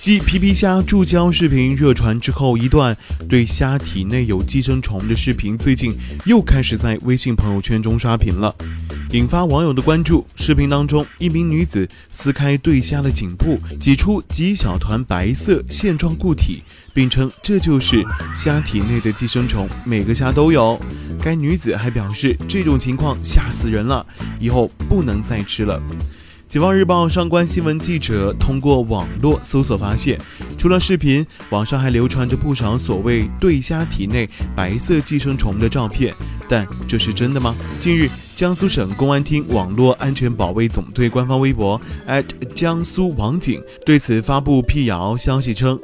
[0.00, 2.96] 继皮皮虾注胶视频热传之后，一段
[3.28, 5.92] 对虾体内有寄生虫的视频最近
[6.24, 8.54] 又开始在微信朋友圈中刷屏了，
[9.12, 10.26] 引发网友的关注。
[10.36, 16.62] 视频当中，一名女子撕开对虾的颈部，挤出几小团白色线状固体，
[16.94, 18.02] 并称这就是
[18.34, 20.80] 虾体内的寄生虫，每个虾都有。
[21.20, 24.06] 该女子还表示，这种情况吓死人了，
[24.38, 25.78] 以后不能再吃了。
[26.50, 30.18] 解放日报上官新闻记者通过网络搜索发现，
[30.58, 36.12] 除了视频，网上还流传着不少所谓对虾体内白色寄生虫的照片。
[36.48, 37.54] 但这是真的吗？
[37.78, 41.80] 近日，江苏省公安厅网络安全保卫总队官方微博
[42.52, 45.78] 江苏网警对此发布辟谣消息称。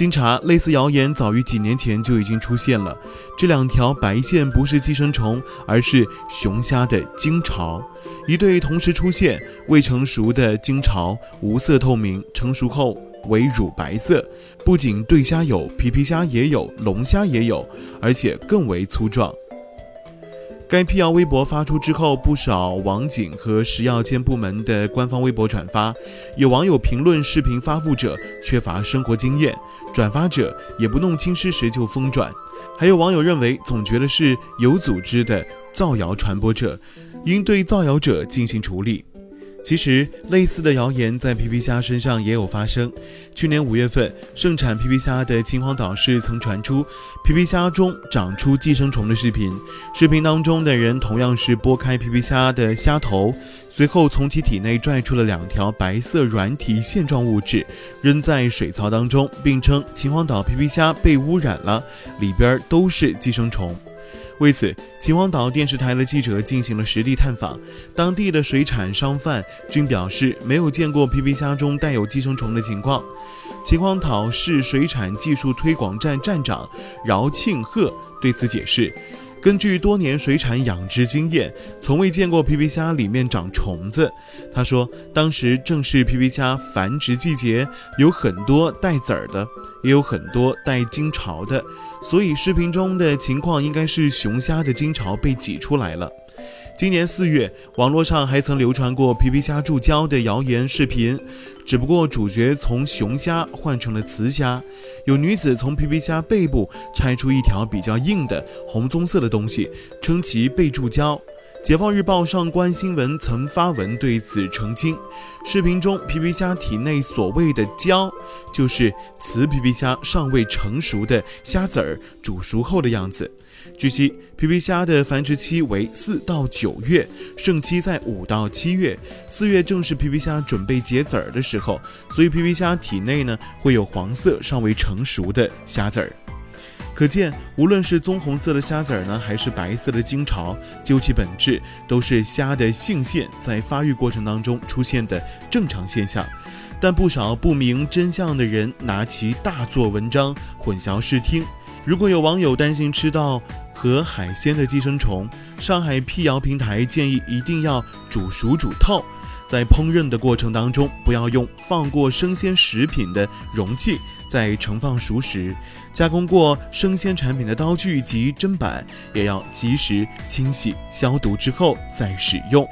[0.00, 2.96] 经查，类似谣言早于几年前就已经出现了。
[3.36, 7.86] 这两条白线不是寄生虫，而是雄虾的精巢。
[8.26, 12.96] 一对同时出现，未成熟的精巢无色透明，成熟后
[13.28, 14.26] 为乳白色。
[14.64, 17.68] 不仅对虾有，皮皮虾也有，龙虾也有，
[18.00, 19.30] 而且更为粗壮。
[20.70, 25.92] 该辟谣微博发出之后，不少网警和食药监部门的官方微博转发。
[26.36, 29.52] 有网友评论视频发布者缺乏生活经验，
[29.92, 32.30] 转发者也不弄清事实就疯转。
[32.78, 36.78] 还有网友认为，总觉得是有组织的造谣传播者，
[37.24, 39.04] 应对造谣者进行处理。
[39.62, 42.90] 其实，类似的谣言在皮皮虾身上也有发生。
[43.34, 46.84] 去年五月份，盛产皮皮虾的秦皇岛市曾传出
[47.24, 49.52] 皮皮虾中长出寄生虫的视频。
[49.94, 53.32] 视频当中的人同样是剥开皮皮虾的虾头，
[53.68, 57.64] 随后从其体内拽出了两条白色软体线状物质，
[58.02, 61.84] 扔在水槽当中，并称秦皇岛皮皮虾被污染了，
[62.18, 63.76] 里边都是寄生虫。
[64.40, 67.60] 为此，秦皇岛电视台的记者进行了实地探访，
[67.94, 73.04] 当地的水产商贩均表示没有见过皮皮虾中带有寄生虫的情况。
[73.66, 76.66] 秦皇岛市水产技术推广站站长
[77.04, 78.90] 饶庆鹤对此解释。
[79.42, 84.10] 根据多年水产养殖经验，从未见过皮皮虾里面长虫子。
[84.54, 87.66] 他说，当时正是皮皮虾繁殖季节，
[87.98, 89.46] 有很多带籽儿的，
[89.82, 91.62] 也有很多带金巢的，
[92.02, 96.10] 所以视频中的情况应该是雄虾的精巢被挤出来了。
[96.78, 101.18] 今年四月，网络上还曾流传过皮皮虾注胶的谣言视频，
[101.66, 104.62] 只不过主角从雄虾换成了雌虾，
[105.04, 111.20] 有女子从皮皮虾背部拆出一条比较硬的红棕色的东西，称其被注胶。
[111.62, 114.96] 解放日报上官新闻曾发文对此澄清，
[115.44, 118.10] 视频中皮皮虾体内所谓的胶，
[118.52, 123.30] 就是雌皮皮虾尚未成熟的虾籽儿煮熟后的样子。
[123.76, 127.06] 据悉，皮皮虾的繁殖期为四到九月，
[127.36, 128.98] 盛期在五到七月。
[129.28, 131.78] 四月正是皮皮虾准备结籽儿的时候，
[132.08, 136.10] 所以皮皮虾体内呢会有黄色尚未成熟的虾籽儿。
[137.00, 145.18] 可见，无论是棕红色的虾籽儿呢，还是白色的精巢，究其本质，都是虾的性腺在发育过程当中出现的
[145.50, 146.26] 正常现象。
[146.78, 151.42] 但不少不明真相的人拿其大做文章，混淆视听。
[151.86, 153.40] 如果有网友担心吃到
[153.72, 155.26] 和海鲜的寄生虫，
[155.58, 159.02] 上海辟谣平台建议一定要煮熟煮透。
[159.50, 165.52] 在烹饪的过程当中，不要用放过生鲜食品的容器再盛放熟食，
[165.92, 172.64] 加工过生鲜产品的刀具及砧板也要及时清洗消毒之后再使用。